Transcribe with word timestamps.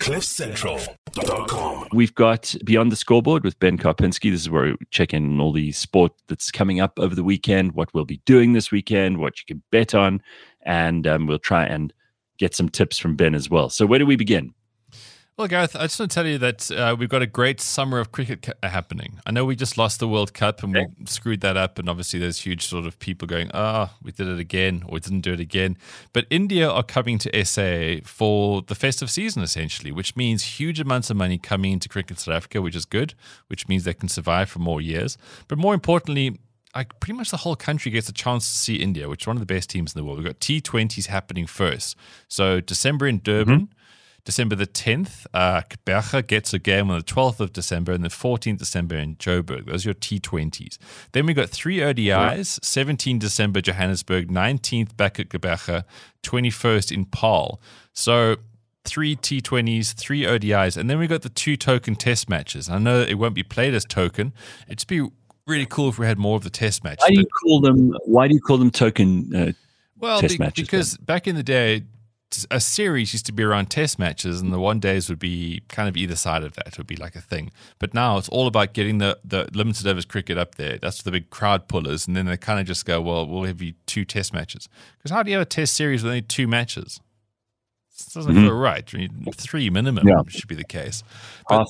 CliffCentral.com. 0.00 1.88
We've 1.92 2.14
got 2.14 2.54
Beyond 2.64 2.90
the 2.90 2.96
Scoreboard 2.96 3.44
with 3.44 3.58
Ben 3.58 3.76
Karpinski. 3.76 4.30
This 4.30 4.40
is 4.40 4.50
where 4.50 4.64
we 4.64 4.76
check 4.90 5.12
in 5.12 5.34
on 5.34 5.40
all 5.40 5.52
the 5.52 5.72
sport 5.72 6.12
that's 6.26 6.50
coming 6.50 6.80
up 6.80 6.98
over 6.98 7.14
the 7.14 7.22
weekend, 7.22 7.72
what 7.72 7.92
we'll 7.92 8.06
be 8.06 8.22
doing 8.24 8.54
this 8.54 8.70
weekend, 8.70 9.18
what 9.18 9.38
you 9.38 9.44
can 9.46 9.62
bet 9.70 9.94
on, 9.94 10.22
and 10.62 11.06
um, 11.06 11.26
we'll 11.26 11.38
try 11.38 11.66
and 11.66 11.92
get 12.38 12.54
some 12.54 12.70
tips 12.70 12.98
from 12.98 13.14
Ben 13.14 13.34
as 13.34 13.50
well. 13.50 13.68
So, 13.68 13.84
where 13.84 13.98
do 13.98 14.06
we 14.06 14.16
begin? 14.16 14.54
Well, 15.40 15.48
Gareth, 15.48 15.74
I 15.74 15.84
just 15.84 15.98
want 15.98 16.10
to 16.10 16.14
tell 16.14 16.26
you 16.26 16.36
that 16.36 16.70
uh, 16.70 16.94
we've 16.98 17.08
got 17.08 17.22
a 17.22 17.26
great 17.26 17.62
summer 17.62 17.98
of 17.98 18.12
cricket 18.12 18.42
ca- 18.42 18.68
happening. 18.68 19.20
I 19.24 19.30
know 19.30 19.46
we 19.46 19.56
just 19.56 19.78
lost 19.78 19.98
the 19.98 20.06
World 20.06 20.34
Cup 20.34 20.62
and 20.62 20.74
we 20.74 20.86
screwed 21.06 21.40
that 21.40 21.56
up, 21.56 21.78
and 21.78 21.88
obviously 21.88 22.20
there's 22.20 22.40
huge 22.40 22.66
sort 22.66 22.84
of 22.84 22.98
people 22.98 23.26
going, 23.26 23.50
"Ah, 23.54 23.90
oh, 23.90 23.96
we 24.02 24.12
did 24.12 24.28
it 24.28 24.38
again," 24.38 24.82
or 24.86 24.96
"We 24.96 25.00
didn't 25.00 25.22
do 25.22 25.32
it 25.32 25.40
again." 25.40 25.78
But 26.12 26.26
India 26.28 26.68
are 26.68 26.82
coming 26.82 27.16
to 27.20 27.34
SA 27.34 28.00
for 28.04 28.60
the 28.60 28.74
festive 28.74 29.10
season, 29.10 29.42
essentially, 29.42 29.90
which 29.90 30.14
means 30.14 30.60
huge 30.60 30.78
amounts 30.78 31.08
of 31.08 31.16
money 31.16 31.38
coming 31.38 31.72
into 31.72 31.88
cricket 31.88 32.18
South 32.18 32.34
Africa, 32.34 32.60
which 32.60 32.76
is 32.76 32.84
good, 32.84 33.14
which 33.46 33.66
means 33.66 33.84
they 33.84 33.94
can 33.94 34.10
survive 34.10 34.50
for 34.50 34.58
more 34.58 34.82
years. 34.82 35.16
But 35.48 35.56
more 35.56 35.72
importantly, 35.72 36.38
like 36.76 37.00
pretty 37.00 37.16
much 37.16 37.30
the 37.30 37.38
whole 37.38 37.56
country 37.56 37.90
gets 37.90 38.10
a 38.10 38.12
chance 38.12 38.46
to 38.46 38.58
see 38.58 38.76
India, 38.76 39.08
which 39.08 39.22
is 39.22 39.26
one 39.26 39.36
of 39.36 39.40
the 39.40 39.54
best 39.54 39.70
teams 39.70 39.94
in 39.94 39.98
the 39.98 40.04
world. 40.04 40.18
We've 40.18 40.26
got 40.26 40.40
T20s 40.40 41.06
happening 41.06 41.46
first. 41.46 41.96
So 42.28 42.60
December 42.60 43.06
in 43.06 43.20
Durban. 43.20 43.60
Mm-hmm. 43.60 43.76
December 44.24 44.54
the 44.54 44.66
10th, 44.66 45.26
uh, 45.32 45.62
gets 46.22 46.52
a 46.52 46.58
game 46.58 46.90
on 46.90 46.98
the 46.98 47.04
12th 47.04 47.40
of 47.40 47.52
December 47.52 47.92
and 47.92 48.04
the 48.04 48.08
14th 48.08 48.58
December 48.58 48.96
in 48.96 49.16
Joburg. 49.16 49.66
Those 49.66 49.86
are 49.86 49.90
your 49.90 49.94
T20s. 49.94 50.78
Then 51.12 51.26
we 51.26 51.34
got 51.34 51.48
three 51.48 51.78
ODIs, 51.78 51.98
yeah. 52.06 52.42
17 52.42 53.18
December 53.18 53.60
Johannesburg, 53.60 54.28
19th 54.28 54.96
back 54.96 55.18
at 55.18 55.28
Gqeberha, 55.28 55.84
21st 56.22 56.92
in 56.92 57.04
Paarl. 57.06 57.60
So 57.92 58.36
three 58.84 59.16
T20s, 59.16 59.94
three 59.94 60.22
ODIs, 60.22 60.76
and 60.76 60.88
then 60.88 60.98
we 60.98 61.06
got 61.06 61.22
the 61.22 61.28
two 61.28 61.56
token 61.56 61.94
test 61.94 62.28
matches. 62.28 62.68
I 62.68 62.78
know 62.78 63.00
it 63.00 63.14
won't 63.14 63.34
be 63.34 63.42
played 63.42 63.74
as 63.74 63.84
token. 63.84 64.32
It'd 64.68 64.86
be 64.86 65.08
really 65.46 65.66
cool 65.66 65.88
if 65.88 65.98
we 65.98 66.06
had 66.06 66.18
more 66.18 66.36
of 66.36 66.44
the 66.44 66.50
test 66.50 66.84
matches. 66.84 67.02
Why 67.02 67.08
do 67.08 67.20
you 67.20 67.26
call 67.26 67.60
them? 67.60 67.94
Why 68.04 68.28
do 68.28 68.34
you 68.34 68.40
call 68.40 68.58
them 68.58 68.70
token? 68.70 69.34
Uh, 69.34 69.52
well, 69.98 70.20
be, 70.22 70.38
because 70.54 70.92
then? 70.92 71.04
back 71.04 71.26
in 71.26 71.36
the 71.36 71.42
day, 71.42 71.84
a 72.50 72.60
series 72.60 73.12
used 73.12 73.26
to 73.26 73.32
be 73.32 73.42
around 73.42 73.70
test 73.70 73.98
matches, 73.98 74.40
and 74.40 74.52
the 74.52 74.60
one 74.60 74.78
days 74.78 75.08
would 75.08 75.18
be 75.18 75.62
kind 75.68 75.88
of 75.88 75.96
either 75.96 76.16
side 76.16 76.44
of 76.44 76.54
that. 76.54 76.68
It 76.68 76.78
would 76.78 76.86
be 76.86 76.96
like 76.96 77.16
a 77.16 77.20
thing. 77.20 77.50
But 77.78 77.94
now 77.94 78.18
it's 78.18 78.28
all 78.28 78.46
about 78.46 78.72
getting 78.72 78.98
the, 78.98 79.18
the 79.24 79.48
limited 79.52 79.86
overs 79.86 80.04
cricket 80.04 80.38
up 80.38 80.54
there. 80.54 80.78
That's 80.78 81.02
the 81.02 81.10
big 81.10 81.30
crowd 81.30 81.68
pullers. 81.68 82.06
And 82.06 82.16
then 82.16 82.26
they 82.26 82.36
kind 82.36 82.60
of 82.60 82.66
just 82.66 82.84
go, 82.84 83.00
well, 83.00 83.26
we'll 83.26 83.44
have 83.44 83.60
you 83.60 83.74
two 83.86 84.04
test 84.04 84.32
matches. 84.32 84.68
Because 84.98 85.10
how 85.10 85.22
do 85.22 85.30
you 85.30 85.36
have 85.36 85.46
a 85.46 85.50
test 85.50 85.74
series 85.74 86.02
with 86.02 86.10
only 86.10 86.22
two 86.22 86.46
matches? 86.46 87.00
It 88.06 88.14
doesn't 88.14 88.32
mm-hmm. 88.32 88.44
feel 88.44 88.56
right. 88.56 88.88
Three 89.36 89.68
minimum 89.68 90.08
yeah. 90.08 90.22
should 90.28 90.48
be 90.48 90.54
the 90.54 90.64
case. 90.64 91.02
But 91.48 91.66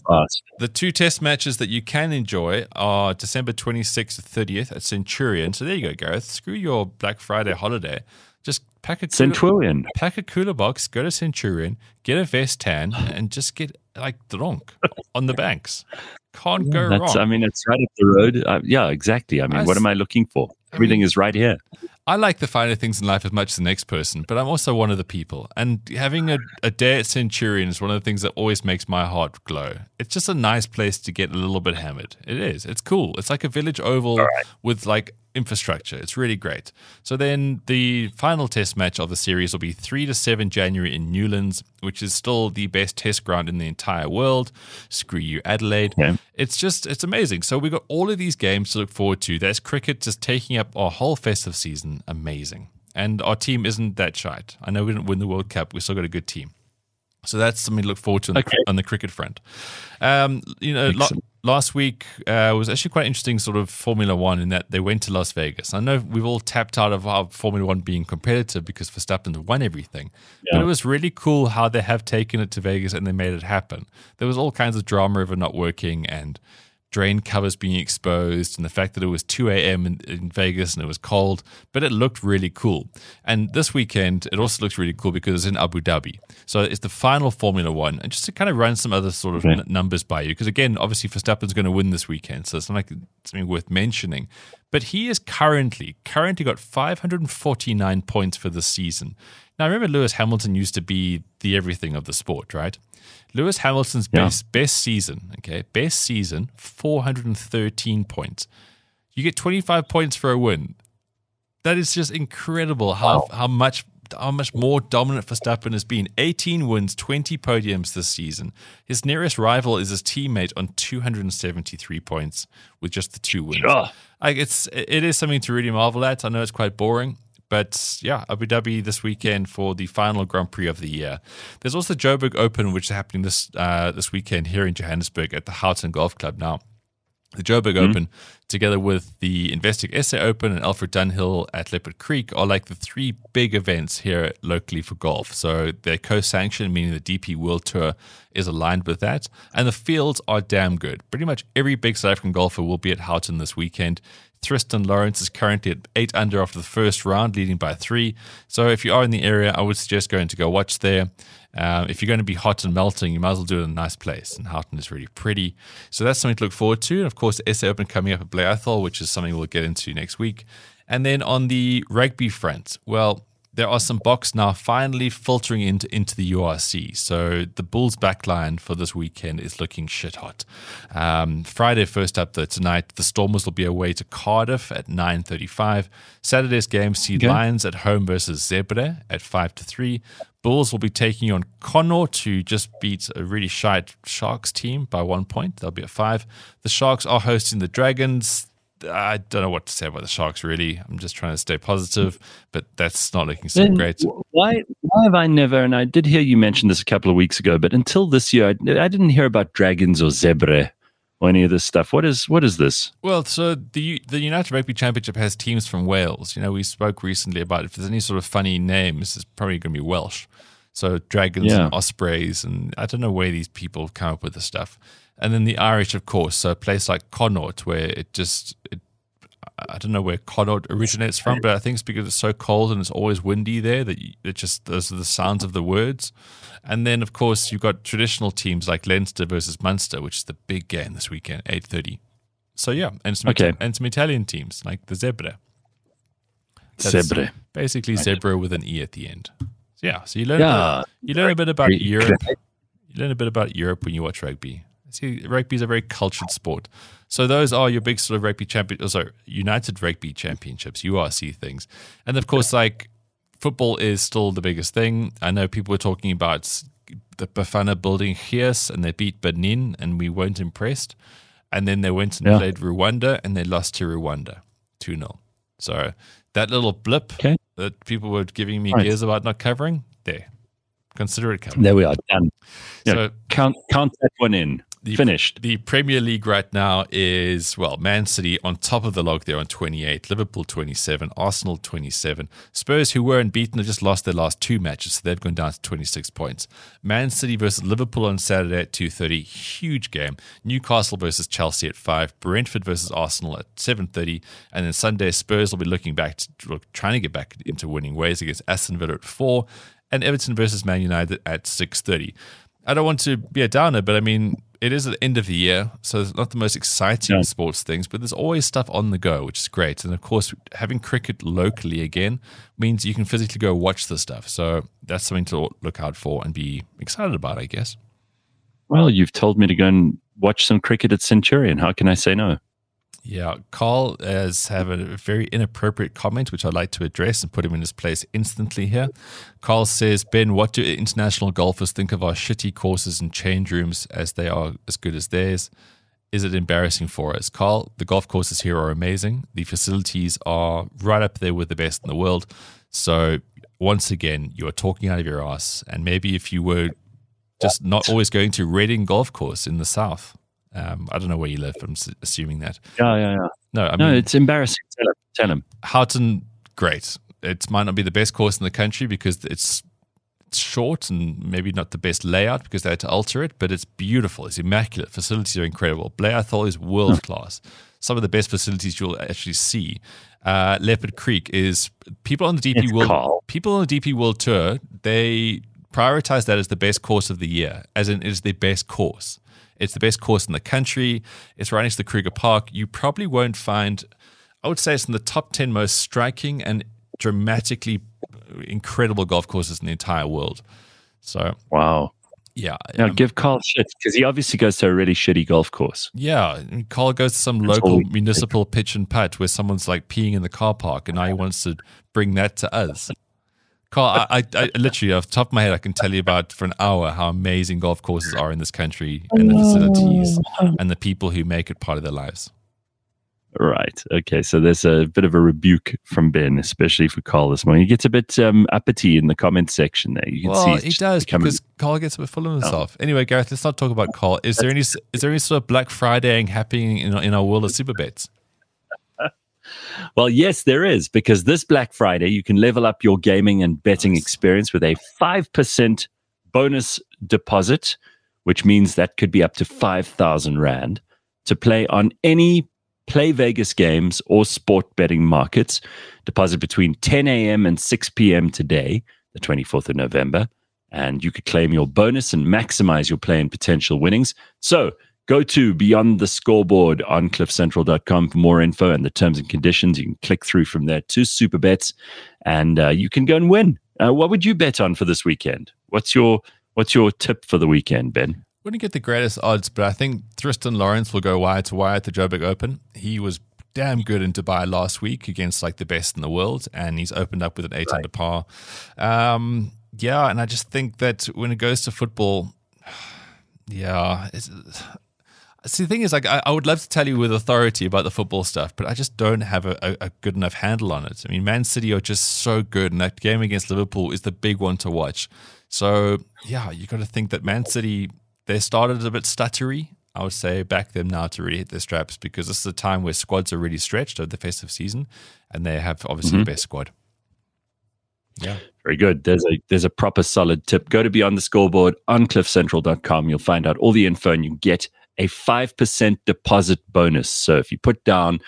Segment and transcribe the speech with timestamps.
[0.58, 5.52] the two test matches that you can enjoy are December 26th to 30th at Centurion.
[5.52, 6.24] So there you go, Gareth.
[6.24, 8.04] Screw your Black Friday holiday.
[8.42, 9.86] Just pack a cooler, Centurion.
[9.96, 14.16] Pack a cooler box, go to Centurion, get a vest tan, and just get like
[14.28, 14.72] drunk
[15.14, 15.84] on the banks.
[16.32, 17.18] Can't go That's, wrong.
[17.18, 18.44] I mean, it's right up the road.
[18.46, 19.42] Uh, yeah, exactly.
[19.42, 20.48] I mean, I what am I looking for?
[20.72, 21.58] Everything I mean, is right here.
[22.06, 24.48] I like the finer things in life as much as the next person, but I'm
[24.48, 25.48] also one of the people.
[25.56, 28.88] And having a, a day at Centurion is one of the things that always makes
[28.88, 29.74] my heart glow.
[29.98, 32.16] It's just a nice place to get a little bit hammered.
[32.26, 32.64] It is.
[32.64, 33.14] It's cool.
[33.18, 34.44] It's like a village oval right.
[34.62, 35.96] with like infrastructure.
[35.96, 36.72] It's really great.
[37.02, 40.94] So then the final test match of the series will be 3 to 7 January
[40.94, 44.52] in Newlands, which is still the best test ground in the entire world.
[44.88, 45.94] Screw you, Adelaide.
[45.96, 46.16] Yeah.
[46.34, 47.42] It's just, it's amazing.
[47.42, 49.38] So we've got all of these games to look forward to.
[49.38, 52.02] There's cricket just taking up our whole festive season.
[52.08, 52.68] Amazing.
[52.94, 54.56] And our team isn't that shite.
[54.62, 55.72] I know we didn't win the World Cup.
[55.72, 56.50] We still got a good team.
[57.26, 58.56] So that's something to look forward to on, okay.
[58.56, 59.40] the, on the, cricket front.
[60.00, 61.08] Um, you know, lo-
[61.42, 65.02] last week uh, was actually quite interesting, sort of Formula One in that they went
[65.02, 65.74] to Las Vegas.
[65.74, 69.62] I know we've all tapped out of our Formula One being competitive because Verstappen won
[69.62, 70.10] everything,
[70.44, 70.56] yeah.
[70.56, 73.34] but it was really cool how they have taken it to Vegas and they made
[73.34, 73.86] it happen.
[74.16, 76.40] There was all kinds of drama of it not working and
[76.90, 79.86] drain covers being exposed and the fact that it was 2 a.m.
[79.86, 81.42] In, in, Vegas and it was cold,
[81.72, 82.88] but it looked really cool.
[83.24, 86.18] And this weekend, it also looks really cool because it's in Abu Dhabi.
[86.46, 88.00] So it's the final Formula One.
[88.00, 90.46] And just to kind of run some other sort of n- numbers by you, because
[90.46, 92.90] again, obviously Verstappen's going to win this weekend, so it's not like
[93.24, 94.28] something worth mentioning.
[94.70, 99.16] But he is currently, currently got 549 points for the season.
[99.60, 102.78] Now, I remember Lewis Hamilton used to be the everything of the sport, right?
[103.34, 104.24] Lewis Hamilton's yeah.
[104.24, 108.48] best best season, okay, best season, 413 points.
[109.12, 110.76] You get 25 points for a win.
[111.64, 113.28] That is just incredible how wow.
[113.32, 113.84] how much
[114.18, 116.08] how much more dominant Verstappen has been.
[116.16, 118.54] 18 wins, 20 podiums this season.
[118.86, 122.46] His nearest rival is his teammate on 273 points
[122.80, 123.60] with just the two wins.
[123.60, 123.90] Sure.
[124.22, 126.24] Like it's it is something to really marvel at.
[126.24, 127.18] I know it's quite boring.
[127.50, 131.20] But yeah, Abu Dhabi this weekend for the final Grand Prix of the year.
[131.60, 135.44] There's also Joburg Open, which is happening this uh, this weekend here in Johannesburg at
[135.44, 136.38] the Houghton Golf Club.
[136.38, 136.60] Now,
[137.36, 137.90] the Joburg mm-hmm.
[137.90, 138.08] Open,
[138.48, 142.74] together with the Investec SA Open and Alfred Dunhill at Leopard Creek, are like the
[142.74, 145.32] three big events here locally for golf.
[145.32, 147.94] So they're co-sanctioned, meaning the DP World Tour
[148.32, 151.08] is aligned with that, and the fields are damn good.
[151.10, 154.00] Pretty much every big South African golfer will be at Houghton this weekend.
[154.42, 158.14] Thriston Lawrence is currently at eight under after the first round, leading by three.
[158.48, 161.10] So if you are in the area, I would suggest going to go watch there.
[161.56, 163.64] Um, if you're going to be hot and melting, you might as well do it
[163.64, 164.36] in a nice place.
[164.36, 165.56] And Houghton is really pretty.
[165.90, 166.98] So that's something to look forward to.
[166.98, 169.46] And of course, the SA Open coming up at Blair Athol, which is something we'll
[169.46, 170.46] get into next week.
[170.88, 175.92] And then on the rugby front, well, there are some Boks now finally filtering into,
[175.94, 176.96] into the URC.
[176.96, 180.44] So the Bulls backline for this weekend is looking shit hot.
[180.94, 185.88] Um, Friday first up though tonight, the Stormers will be away to Cardiff at 9.35.
[186.22, 187.28] Saturday's game see okay.
[187.28, 190.00] Lions at home versus Zebre at 5 to 3.
[190.42, 195.02] Bulls will be taking on Connacht to just beat a really shite Sharks team by
[195.02, 195.56] one point.
[195.56, 196.26] They'll be at five.
[196.62, 198.46] The Sharks are hosting the Dragons
[198.84, 200.44] I don't know what to say about the Sharks.
[200.44, 202.18] Really, I'm just trying to stay positive,
[202.52, 204.02] but that's not looking so Then great.
[204.30, 207.16] Why, why have I never, and I did hear you mention this a couple of
[207.16, 210.72] weeks ago, but until this year, I, I didn't hear about dragons or zebra
[211.20, 211.92] or any of this stuff.
[211.92, 212.92] What is what is this?
[213.02, 216.34] Well, so the the United Rugby Championship has teams from Wales.
[216.34, 219.58] You know, we spoke recently about if there's any sort of funny names, it's probably
[219.58, 220.26] going to be Welsh.
[220.72, 221.64] So dragons Yeah.
[221.64, 224.78] and ospreys, and I don't know where these people come up with this stuff.
[225.18, 226.36] And then the Irish, of course.
[226.36, 228.80] So a place like Connaught, where it just it,
[229.68, 232.72] I don't know where Connaught originates from, but I think it's because it's so cold
[232.72, 235.62] and it's always windy there that you, it just those are the sounds of the
[235.62, 236.12] words.
[236.64, 240.34] And then, of course, you've got traditional teams like Leinster versus Munster, which is the
[240.34, 242.00] big game this weekend, eight thirty.
[242.54, 243.52] So yeah, and some Okay.
[243.60, 245.38] and some Italian teams like the Zebra.
[246.78, 247.30] That's Zebre.
[247.52, 249.30] basically zebra with an e at the end.
[249.82, 250.82] Yeah, so you learn Yeah.
[251.02, 252.22] you learn a bit about Europe.
[252.92, 254.64] You learn a bit about Europe when you watch rugby.
[254.90, 256.66] See, rugby is a very cultured sport.
[257.06, 261.36] So those are your big sort of rugby champion, oh, sorry, United Rugby Championships, URC
[261.36, 261.68] things,
[262.04, 262.90] and of course, like
[263.38, 265.12] football is still the biggest thing.
[265.22, 266.64] I know people were talking about
[267.18, 270.96] the Bafana building Gears and they beat Benin, and we weren't impressed.
[271.52, 272.38] And then they went and Yeah.
[272.38, 274.40] played Rwanda, and they lost to Rwanda,
[274.80, 275.20] two 0
[275.60, 275.92] So
[276.34, 277.36] that little blip Okay.
[277.56, 278.84] that people were giving me Right.
[278.84, 280.26] gears about not covering, there,
[280.96, 281.62] consider it covered.
[281.62, 281.94] There we are.
[282.08, 282.30] Done.
[282.84, 284.62] Yeah, So count count that one in.
[284.82, 285.42] The- Finished.
[285.42, 289.36] the Premier League right now is, well, Man City on top of the log there
[289.36, 292.30] on 28, Liverpool 27, Arsenal 27.
[292.52, 295.52] Spurs, who were unbeaten, have just lost their last two matches, so they've gone down
[295.52, 296.48] to 26 points.
[296.82, 300.16] Man City versus Liverpool on Saturday at 2.30, huge game.
[300.44, 305.58] Newcastle versus Chelsea at 5, Brentford versus Arsenal at 7.30, and then Sunday, Spurs will
[305.58, 308.94] be looking back, to, look, trying to get back into winning ways against Aston Villa
[308.94, 309.44] at 4,
[309.92, 312.14] and Everton versus Man United at 6.30.
[312.66, 315.16] I don't want to be a downer, but I mean, it is at the end
[315.16, 318.68] of the year, so it's not the most exciting sports things, but there's always stuff
[318.70, 319.84] on the go, which is great.
[319.84, 322.20] And of course, having cricket locally again
[322.58, 324.28] means you can physically go watch the stuff.
[324.28, 327.76] So that's something to look out for and be excited about, I guess.
[328.68, 331.58] Well, you've told me to go and watch some cricket at Centurion.
[331.58, 332.38] How can I say no?
[333.02, 337.44] Yeah, Carl has have a very inappropriate comment, which I'd like to address and put
[337.44, 338.88] him in his place instantly here.
[339.40, 343.86] Carl says, Ben, what do international golfers think of our shitty courses and change rooms
[343.86, 345.50] as they are as good as theirs?
[346.12, 347.30] Is it embarrassing for us?
[347.30, 349.24] Carl, the golf courses here are amazing.
[349.32, 352.26] The facilities are right up there with the best in the world.
[352.70, 353.18] So,
[353.58, 355.62] once again, you are talking out of your ass.
[355.68, 356.70] And maybe if you were
[357.40, 360.16] just not always going to Reading Golf Course in the south,
[360.54, 361.54] um, I don't know where you live.
[361.60, 362.58] but I'm assuming that.
[362.78, 363.28] Yeah, yeah, yeah.
[363.52, 364.56] No, I no, it's embarrassing.
[364.76, 364.94] Tell him.
[365.14, 365.44] Tell him.
[365.64, 366.22] Houghton,
[366.56, 366.96] great.
[367.22, 369.62] It might not be the best course in the country because it's
[370.26, 373.50] it's short and maybe not the best layout because they had to alter it, but
[373.50, 374.26] it's beautiful.
[374.26, 374.90] It's immaculate.
[374.90, 375.92] Facilities are incredible.
[375.96, 377.40] Blair Athol is world class.
[377.80, 379.80] Some of the best facilities you'll actually see.
[380.24, 381.70] Uh, Leopard Creek is
[382.04, 384.58] people on the DP It's World people on the DP World Tour.
[384.82, 385.40] They
[385.72, 388.68] prioritize that as the best course of the year, as in it is the best
[388.68, 389.18] course.
[389.60, 391.02] It's the best course in the country.
[391.36, 392.48] It's right next to the Kruger Park.
[392.50, 393.84] You probably won't find,
[394.42, 396.64] I would say it's in the top 10 most striking and
[396.98, 397.80] dramatically
[398.44, 400.42] incredible golf courses in the entire world.
[401.00, 401.92] So, Wow.
[402.34, 402.56] yeah.
[402.76, 405.90] Now um, give Carl shit because he obviously goes to a really shitty golf course.
[405.94, 406.42] yeah.
[406.50, 410.14] Mean, Carl goes to some That's local municipal pitch and putt where someone's like peeing
[410.14, 411.56] in the car park and now he wants to
[411.92, 412.90] bring that to us.
[413.70, 414.24] Carl, I, I,
[414.54, 416.52] I literally, off the top of my head, I can tell you about for an
[416.58, 420.18] hour how amazing golf courses are in this country and the facilities
[420.58, 422.30] and the people who make it part of their lives.
[423.38, 423.80] Right.
[423.92, 424.22] Okay.
[424.22, 427.62] So there's a bit of a rebuke from Ben, especially for Carl this morning.
[427.62, 430.08] He gets a bit um, uppity in the comment section there.
[430.08, 432.76] You can Well, see he does becoming- because Carl gets a bit full of himself.
[432.80, 434.18] Anyway, Gareth, let's not talk about Carl.
[434.24, 437.44] Is there any is there any sort of Black Friday happening in, in our world
[437.44, 438.08] of Supabets?
[439.96, 443.62] Well, yes, there is, because this Black Friday, you can level up your gaming and
[443.62, 445.88] betting experience with a 5%
[446.32, 447.76] bonus deposit,
[448.24, 450.80] which means that could be up to 5,000 Rand
[451.26, 452.48] to play on any
[452.86, 455.60] Play Vegas games or sport betting markets.
[456.06, 457.46] Deposit between 10 a.m.
[457.46, 458.30] and 6 p.m.
[458.30, 460.28] today, the 24th of November,
[460.72, 464.14] and you could claim your bonus and maximize your play and potential winnings.
[464.40, 464.72] So,
[465.10, 469.76] Go to Beyond the Scoreboard on cliffcentral.com for more info and the terms and conditions.
[469.76, 471.74] You can click through from there to Supabets
[472.24, 473.58] and uh, you can go and win.
[473.82, 475.50] Uh, what would you bet on for this weekend?
[475.70, 476.20] What's your
[476.54, 478.24] What's your tip for the weekend, Ben?
[478.44, 481.74] Wouldn't get the greatest odds, but I think Thriston Lawrence will go wire to wire
[481.74, 482.60] at the Joburg Open.
[482.74, 483.18] He was
[483.52, 486.92] damn good in Dubai last week against like the best in the world, and he's
[486.92, 488.26] opened up with an eight under par.
[488.78, 492.32] Um, yeah, and I just think that when it goes to football,
[493.48, 494.30] yeah, it's,
[495.46, 497.84] See, the thing is, like, I, I, would love to tell you with authority about
[497.84, 500.84] the football stuff, but I just don't have a, a, a, good enough handle on
[500.84, 501.02] it.
[501.08, 504.12] I mean, Man City are just so good, and that game against Liverpool is the
[504.12, 505.08] big one to watch.
[505.48, 507.90] So, yeah, you got to think that Man City,
[508.26, 509.68] they started a bit stuttery.
[509.94, 512.52] I would say back them now to really hit their straps because this is a
[512.52, 514.88] time where squads are really stretched over the festive season,
[515.32, 516.24] and they have obviously mm-hmm.
[516.24, 516.70] the best squad.
[518.20, 518.36] Yeah.
[518.64, 519.04] Very good.
[519.04, 520.68] There's a there's a proper solid tip.
[520.68, 523.08] Go to Beyond the Scoreboard on cliffcentral.com.
[523.08, 524.68] You'll find out all the info and you get
[525.00, 527.08] a 5% deposit bonus.
[527.08, 528.20] So if you put down,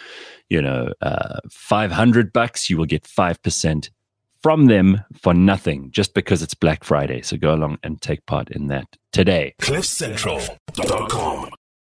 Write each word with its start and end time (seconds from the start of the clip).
you 0.49 0.63
know, 0.63 0.93
uh, 1.03 1.41
500 1.51 2.33
bucks, 2.33 2.71
you 2.71 2.79
will 2.79 2.87
get 2.87 3.05
5% 3.05 3.91
from 4.43 4.67
them 4.67 5.05
for 5.15 5.35
nothing 5.35 5.91
just 5.93 6.15
because 6.15 6.43
it's 6.43 6.55
Black 6.55 6.83
Friday. 6.83 7.21
So 7.21 7.37
go 7.37 7.55
along 7.55 7.79
and 7.83 8.01
take 8.01 8.25
part 8.25 8.51
in 8.51 8.69
that 8.69 8.87
today. 9.13 9.55
CliffCentral.com. 9.61 11.51